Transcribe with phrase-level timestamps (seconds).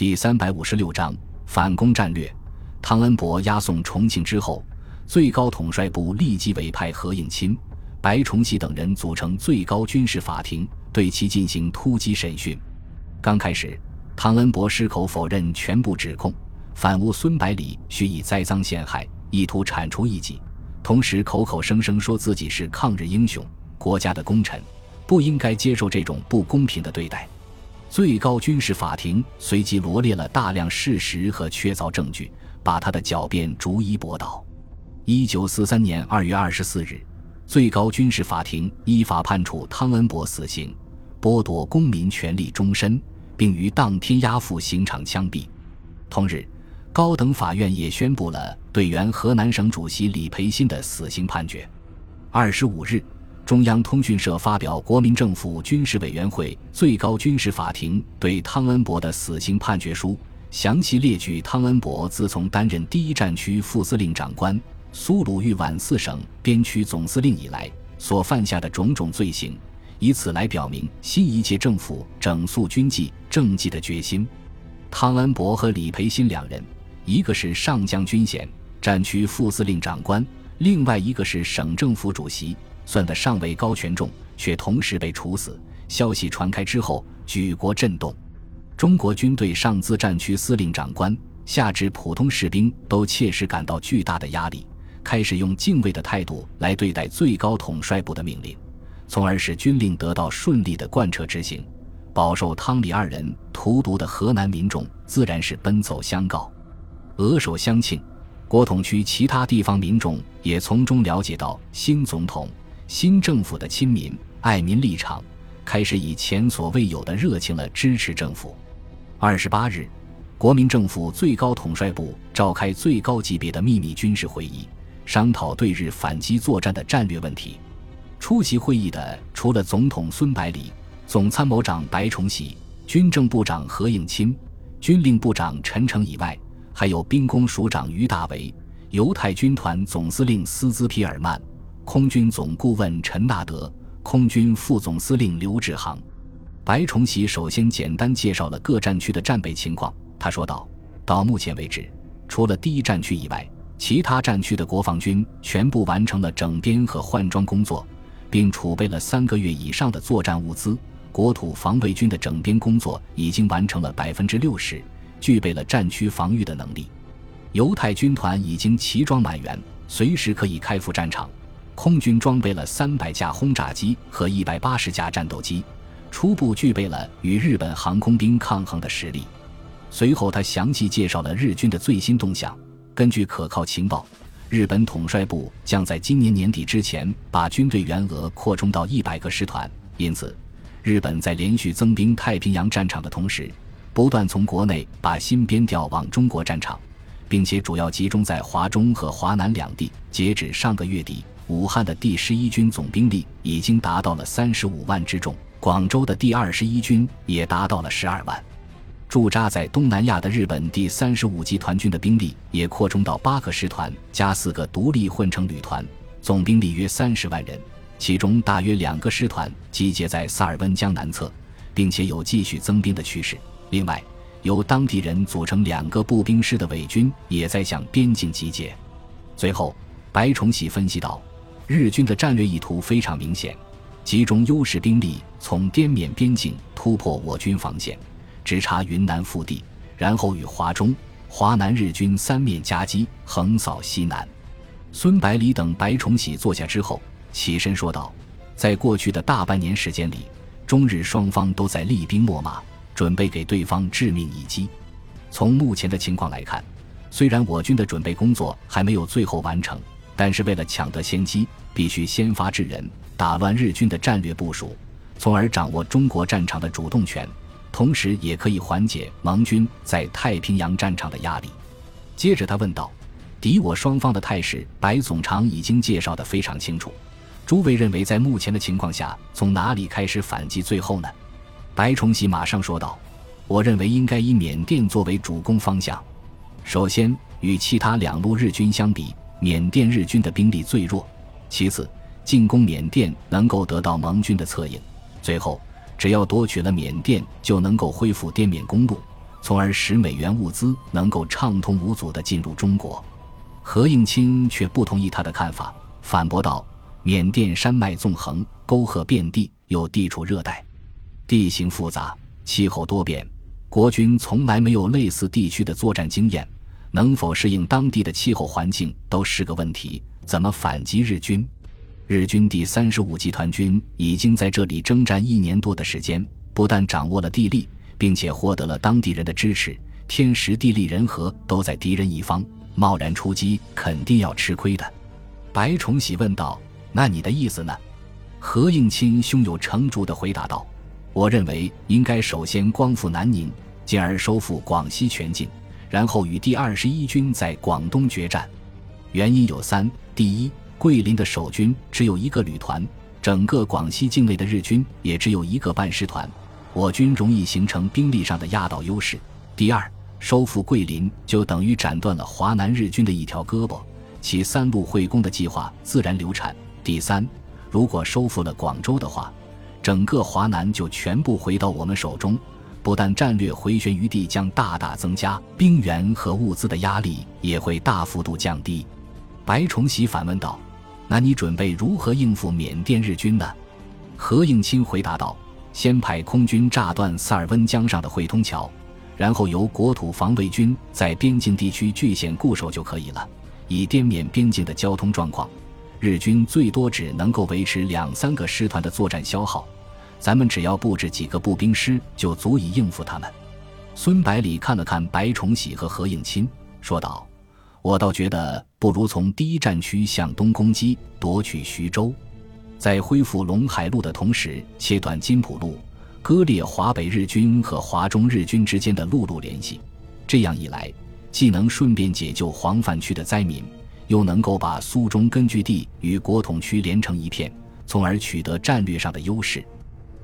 [0.00, 1.14] 第三百五十六章
[1.44, 2.34] 反攻战略。
[2.80, 4.64] 汤恩伯押送重庆之后，
[5.06, 7.54] 最高统帅部立即委派何应钦、
[8.00, 12.58] 白崇禧等人组成最高军事法庭，对其进行突击审讯。
[13.20, 13.78] 刚开始，
[14.16, 16.32] 汤恩伯矢口否认全部指控，
[16.74, 20.40] 反诬孙百里蓄意栽赃陷害，意图铲除异己，
[20.82, 23.44] 同时口口声声说自己是抗日英雄、
[23.76, 24.62] 国家的功臣，
[25.06, 27.28] 不应该接受这种不公平的对待。
[27.90, 32.30] 最高军事法庭随即罗列了大量事实和确凿证据，
[32.62, 34.44] 把他的狡辩逐一驳倒。
[35.04, 37.04] 一九四三年二月二十四日，
[37.46, 40.72] 最高军事法庭依法判处汤恩伯死刑，
[41.20, 43.02] 剥夺公民权利终身，
[43.36, 45.48] 并于当天押赴刑场枪毙。
[46.08, 46.46] 同日，
[46.92, 51.68] 高等法院也宣布了对原河南省主席李培新的死刑判决。
[52.30, 53.02] 二十五日。
[53.46, 60.16] 中央通讯社发表国民政府军事委员会最高军事法庭对汤恩伯的死刑判决书，
[60.52, 64.60] 详细列举汤恩伯自从担任第一战区副司令长官、
[64.92, 69.58] 苏鲁豫皖四省边区总司令以来所犯下的种种罪行，
[69.98, 74.26] 以此来表明新一届政府整肃军纪、政绩的决心。
[74.92, 76.62] 汤恩伯和李培新两人，
[77.04, 78.48] 一个是上将军衔
[78.80, 80.24] 战区副司令长官，
[80.58, 82.56] 另外一个是省政府主席。
[82.84, 85.60] 算得上位高权重，却同时被处死。
[85.88, 88.14] 消息传开之后，举国震动。
[88.76, 94.66] 中国军队上自战区司令长官，下至普通士兵，都切实感到巨大的压力，
[95.02, 98.56] 开始用敬畏的态度来对待最高统帅部的命令，
[99.06, 101.64] 从而使军令得到顺利的贯彻执行。
[102.14, 106.50] 饱受汤李二人荼毒的河南民众，自然是奔走相告，
[107.16, 108.02] 额首相庆。
[108.48, 112.48] 国统区其他地方民众也从中了解到新总统。
[112.90, 115.22] 新政府的亲民爱民立场
[115.64, 118.52] 开始以前所未有的热情了支持政府。
[119.16, 119.88] 二十八日，
[120.36, 124.66] 国民政府最高统帅部召开最高级别的秘密军事会议，
[125.06, 127.60] 商讨对日反击作战的战略问题。
[128.18, 130.72] 出席会议的除了总统孙百里、
[131.06, 132.56] 总参谋长白崇禧、
[132.88, 134.34] 军政部长何应钦、
[134.80, 136.36] 军令部长陈诚以外，
[136.74, 138.52] 还有兵工署长于大为、
[138.90, 141.40] 犹太军团总司令斯兹皮尔曼。
[141.92, 143.68] 空军总顾问陈纳德、
[144.04, 145.98] 空军副总司令刘志航、
[146.62, 149.92] 白崇禧首先简单介绍了各战区的战备情况。
[150.16, 150.68] 他说道
[151.04, 151.90] ：“到目前为止，
[152.28, 153.44] 除了第一战区以外，
[153.76, 157.84] 其他战区的国防军全部完成了整编和换装工作，
[158.30, 160.78] 并储备了三个月以上的作战物资。
[161.10, 164.80] 国土防卫军的整编工作已经完成了百分之六十，
[165.18, 166.86] 具备了战区防御的能力。
[167.50, 169.58] 犹太军团已经齐装满员，
[169.88, 171.28] 随时可以开赴战场。”
[171.82, 175.64] 空军装备了三百架轰炸机和一百八十架战斗机，
[176.10, 179.24] 初步具备了与日本航空兵抗衡的实力。
[179.90, 182.54] 随后，他详细介绍了日军的最新动向。
[182.94, 184.04] 根据可靠情报，
[184.50, 189.68] 日本统帅部将在今年年底之前把军队员额扩充到一百个师团。
[189.96, 190.36] 因此，
[190.82, 193.50] 日本在连续增兵太平洋战场的同时，
[193.94, 196.78] 不断从国内把新编调往中国战场，
[197.26, 199.90] 并且主要集中在华中和华南两地。
[200.10, 201.24] 截止上个月底。
[201.50, 208.40] 武汉的第十一军总兵力已经达到了三十五万之众，广州的第二十一军也达到了十二万，
[209.08, 215.84] 驻扎在东南亚的日本第三十五集团军的兵力也扩充到八个师团加四个独立混成旅团，
[216.22, 217.58] 总兵力约三十万人，
[217.98, 221.32] 其中大约两个师团集结在萨尔温江南侧，
[221.74, 223.36] 并且有继续增兵的趋势。
[223.70, 224.00] 另外，
[224.42, 228.72] 由当地人组成两个步兵师的伪军也在向边境集结。
[229.36, 229.74] 最后，
[230.12, 231.20] 白崇禧分析道。
[231.72, 233.56] 日军的战略意图非常明显，
[234.02, 237.96] 集中优势兵力从滇缅边境突破我军防线，
[238.44, 239.62] 直插云南腹地，
[239.96, 240.92] 然后与华中、
[241.28, 244.28] 华南日军三面夹击，横扫西南。
[244.90, 247.00] 孙百里等白崇禧坐下之后，
[247.30, 248.12] 起身说道
[248.56, 250.26] ：“在过去的大半年时间里，
[250.66, 252.60] 中日双方都在厉兵秣马，
[252.96, 254.68] 准备给对方致命一击。
[255.30, 256.64] 从目前的情况来看，
[257.12, 259.80] 虽然我军的准备工作还没有最后完成。”
[260.16, 264.76] 但是为了抢得先机，必须先发制人，打乱日军的战略部署，
[265.18, 267.28] 从而掌握中国战场的主动权，
[267.70, 271.48] 同时也可以缓解盟军在太平洋战场的压力。
[272.16, 272.90] 接着他问道
[273.40, 276.92] ：“敌我双方的态势，白总长已经介绍得非常清楚。
[277.46, 281.08] 诸位认为，在目前的情况下，从哪里开始反击最后呢？”
[281.74, 282.98] 白崇禧马上说道
[283.48, 286.02] ：“我认为应该以缅甸作为主攻方向。
[286.64, 291.08] 首先，与其他两路日军相比。”缅甸日军的兵力最弱，
[291.50, 291.86] 其次
[292.24, 294.80] 进攻缅甸能够得到盟军的策应，
[295.20, 295.60] 最后
[295.98, 298.98] 只要夺取了缅甸，就能够恢复滇缅公路，
[299.42, 303.04] 从而使美元物资能够畅通无阻地进入中国。
[303.62, 306.64] 何应钦却不同意他的看法，反驳道
[307.02, 310.64] ：“缅甸山脉纵横，沟壑遍地，又地处热带，
[311.26, 313.26] 地形复杂，气候多变，
[313.68, 316.48] 国军从来没有类似地区的作战经验，
[316.90, 320.02] 能否适应当地的气候环境都是个问题。
[320.30, 321.44] 怎么反击日军？
[322.06, 326.24] 日军第三十五集团军已经在这里征战一年多的时间，
[326.54, 327.68] 不但掌握了地利。”
[327.98, 332.44] 并且获得了当地人的支持，天时地利人和都在敌人一方，
[332.76, 334.94] 贸然出击肯定要吃亏的。
[335.52, 336.60] 白崇禧问道
[336.94, 337.76] ：“那你的意思呢？”
[338.38, 340.64] 何应钦胸有成竹地回答道
[341.12, 343.50] ：“我认为应该首先光复南宁，
[343.84, 345.48] 进而收复广西全境，
[345.90, 348.48] 然后与第二十一军在广东决战。
[349.12, 352.86] 原因有三：第一，桂林的守军只有一个旅团，
[353.20, 356.28] 整个广西境内的日军也只有一个半师团。”
[356.72, 359.18] 我军容易形成兵力上的压倒优势。
[359.56, 359.90] 第二，
[360.20, 363.80] 收复桂林就等于斩断了华南日军的一条胳膊，
[364.20, 366.54] 其三路会攻的计划自然流产。
[366.84, 367.26] 第三，
[367.70, 369.32] 如果收复了广州的话，
[369.82, 372.38] 整个华南就全部回到我们手中，
[372.84, 378.86] 不但战略回旋余地将大大增加，兵源和物资的压力也会大幅度降低。
[379.50, 380.56] 白崇禧反问道
[381.10, 383.44] ：“那你准备如何应付缅甸日军呢？”
[384.16, 385.36] 何应钦回答道。
[385.72, 388.70] 先派空军炸断萨尔温江上的汇通桥，
[389.16, 393.28] 然后由国土防卫军在边境地区据险固守就可以了，
[393.66, 395.50] 以滇缅边境的交通状况，
[395.98, 399.66] 日军最多只能够维持两三个师团的作战消耗，
[400.20, 403.28] 咱们只要布置几个步兵师就足以应付他们。
[403.96, 406.48] 孙百里看了看白崇禧和何应钦，
[406.80, 407.26] 说道
[407.82, 412.12] ：“我倒觉得不如从第一战区向东攻击，夺取徐州。”
[412.78, 415.78] 在恢复陇海路的同时，切断金浦路，
[416.22, 419.80] 割裂华北日军和华中日军之间的陆路联系。
[420.26, 420.90] 这样一来，
[421.30, 423.62] 既能顺便解救黄泛区的灾民，
[424.06, 427.52] 又能够把苏中根据地与国统区连成一片，
[427.84, 429.62] 从而取得战略上的优势。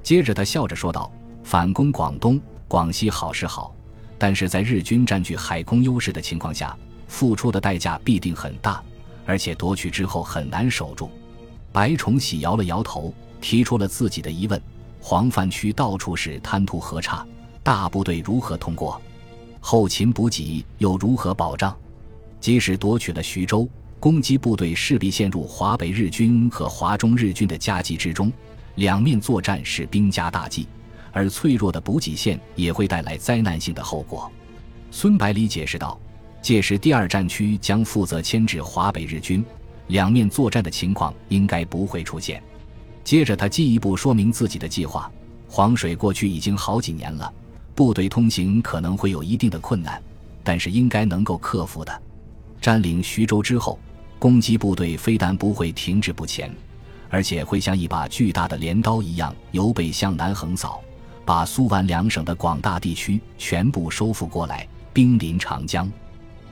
[0.02, 1.12] 接着，他笑着说道
[1.44, 3.76] ：“反攻广东、广西好是好，
[4.16, 6.74] 但是在日军占据海空优势的情况下，
[7.06, 8.82] 付出的代价必定很大，
[9.24, 11.10] 而且夺取之后很难守住。”
[11.72, 14.60] 白崇禧摇了摇头，提出了自己的疑问：
[15.00, 17.26] 黄泛区到处是滩涂河岔，
[17.62, 19.00] 大部队如何通过？
[19.60, 21.76] 后勤补给又如何保障？
[22.40, 23.68] 即使夺取了徐州，
[23.98, 28.32] 攻击部队势必陷入华北日军和华中日军的夹击之中，
[28.76, 30.68] 两面作战是兵家大忌，
[31.12, 34.30] 而脆弱的补给线也会带来灾难性的后果。
[34.90, 35.98] 孙百里解释道
[36.46, 39.44] ：“届时第二战区将负责牵制华北日军。”
[39.88, 42.40] 两面作战的情况应该不会出现。
[43.02, 45.10] 接着，他进一步说明自己的计划：
[45.48, 47.32] 黄水过去已经好几年了，
[47.74, 50.00] 部队通行可能会有一定的困难，
[50.44, 52.02] 但是应该能够克服的。
[52.60, 53.76] 占领徐州之后，
[54.20, 56.48] 攻击部队非但不会停滞不前，
[57.10, 60.80] 而且会像一把巨大的镰刀一样由北向南横扫，
[61.24, 65.90] 把苏皖两省的广大地区全部收复过来，兵临长江。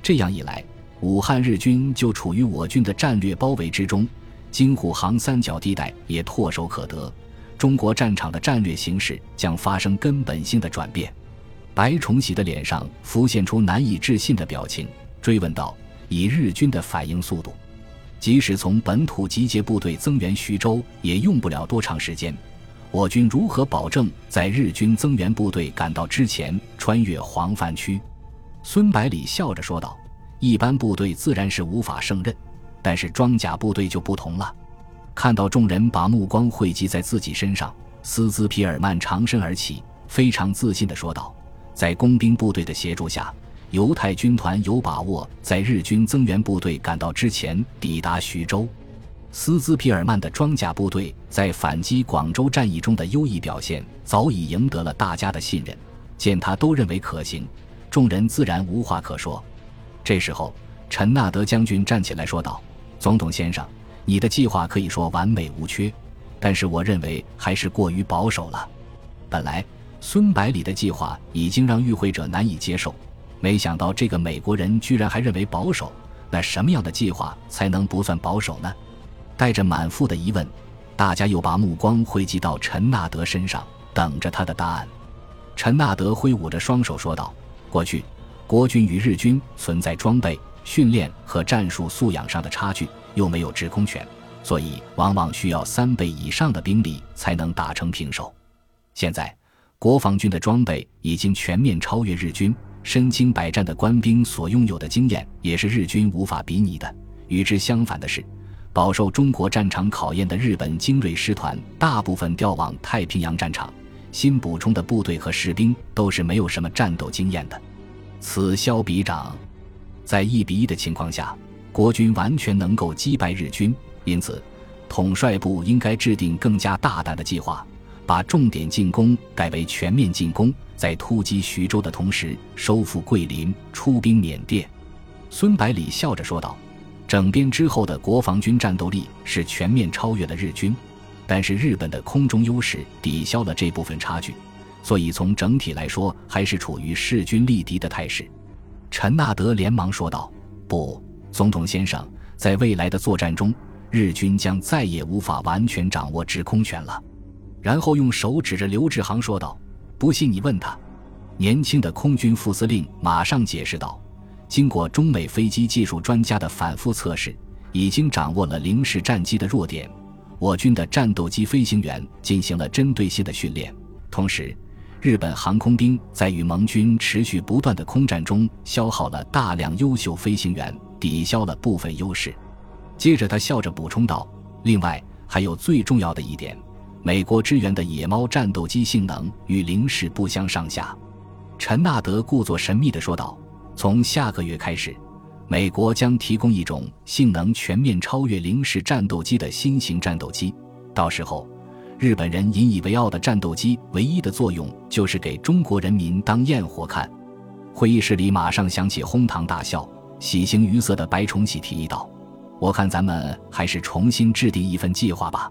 [0.05, 0.63] 这样一来，
[1.01, 4.07] 武汉日军就处于我军的战略包围之中，
[4.51, 7.11] 京沪杭三角地带也唾手可得，
[7.57, 11.11] 中国战场的战略形势将发生根本性的转变。
[11.73, 14.87] 白崇禧的脸上浮现出难以置信的表情，
[15.23, 15.75] 追问道
[16.11, 17.55] ：“以日军的反应速度，
[18.21, 22.37] 即使从本土集结部队增援徐州，也用不了多长时间。
[22.91, 27.99] 我军如何保证在日军增援部队赶到之前穿越黄泛区？”
[28.63, 29.99] 孙百里笑着说道。
[30.45, 32.37] 一般部队自然是无法胜任，
[32.83, 34.55] 但是装甲部队就不同了。
[35.15, 41.35] 看到众人把目光汇集在自己身上，斯兹皮尔曼长身而起，非常自信地说道
[41.73, 43.33] ：“在工兵部队的协助下，
[43.71, 48.69] 犹太军团有把握在日军增援部队赶到之前抵达徐州。”
[49.33, 55.75] 斯兹皮尔曼的装甲部队在反击广州战役中的优异表现，早已赢得了大家的信任。
[56.19, 57.49] 见他都认为可行，
[57.91, 59.43] 众人自然无话可说。
[60.05, 60.55] 这时候，
[60.91, 62.61] 陈纳德将军站起来说道
[63.01, 63.67] ：“总统先生，
[64.05, 65.91] 你的计划可以说完美无缺，
[66.39, 68.69] 但是我认为还是过于保守了。
[69.31, 69.65] 本来
[70.03, 72.95] 孙百里的计划已经让与会者难以接受，
[73.41, 75.91] 没想到这个美国人居然还认为保守。
[76.31, 78.71] 那什么样的计划才能不算保守呢？”
[79.39, 80.47] 带着满腹的疑问，
[80.97, 84.87] 大家又把目光汇集到陈纳德身上，等着他的答案。
[85.57, 87.33] 陈纳德挥舞着双手说道
[87.71, 88.05] ：“过去。”
[88.47, 94.07] 国军与日军存在装备、训练和战术素养上的差距，又没有制空权，
[94.43, 98.33] 所以往往需要三倍以上的兵力才能打成平手。
[98.95, 99.35] 现在，
[99.79, 106.95] 国防军的装备已经全面超越日军，身经百战的官兵所拥有的经验也是日军无法比拟的。
[107.29, 108.25] 与之相反的是，
[108.73, 113.73] 饱受中国战场考验的日本精锐师团大部分调往太平洋战场，
[114.13, 117.61] 新补充的部队和士兵都是没有什么战斗经验的。
[118.27, 119.37] 此消彼长，
[120.03, 121.37] 在一比一的情况下，
[121.71, 123.73] 国军完全能够击败日军。
[124.05, 124.43] 因此，
[124.89, 127.65] 统帅部应该制定更加大胆的计划，
[128.07, 134.67] 把重点进攻改为全面进攻，在突击徐州的同时收复桂林，出兵缅甸。
[135.29, 136.57] 孙百里笑着说道
[137.07, 140.75] ：“整编之后的国防军战斗力是全面超越了日军，
[141.27, 144.35] 但是日本的空中优势抵消了这部分差距。”
[144.85, 148.31] 所以，从整体来说，还是处于势均力敌的态势。
[148.91, 150.31] 陈纳德连忙说道
[150.69, 153.53] ：“不，总统先生，在未来的作战中，
[153.91, 157.03] 日军将再也无法完全掌握制空权了。”
[157.63, 159.59] 然后用手指着刘志航说道
[159.99, 160.79] ：“不信你问他。”
[161.39, 163.99] 年轻的空军副司令马上解释道
[164.49, 167.35] ：“经过中美飞机技术专家的反复测试，
[167.73, 169.91] 已经掌握了零式战机的弱点。
[170.39, 173.75] 我军的战斗机飞行员进行了针对性的训练，
[174.11, 174.55] 同时。”
[175.05, 182.35] 日本航空兵在与盟军持续不断的空战中消耗了大量优秀飞行员，抵消了部分优势。
[182.97, 184.27] 接着，他笑着补充道
[184.65, 186.59] ：“另外，还有最重要的一点，
[187.03, 190.97] 美国支援的野猫战斗机性能与零式不相上下。”
[191.59, 193.37] 陈纳德故作神秘地说道
[193.77, 194.97] ：“从下个月开始，
[195.49, 200.55] 美国将提供一种性能全面超越零式战斗机的新型战斗机，
[200.95, 201.47] 到时候。”
[202.05, 207.11] 日本人引以为傲的战斗机，唯一的作用就是给中国人民当焰火看。
[207.73, 209.89] 会议室里马上响起哄堂大笑。
[210.21, 212.07] 喜形于色的白崇禧提议道
[212.61, 215.51] ：“我看咱们还是重新制定一份计划吧。”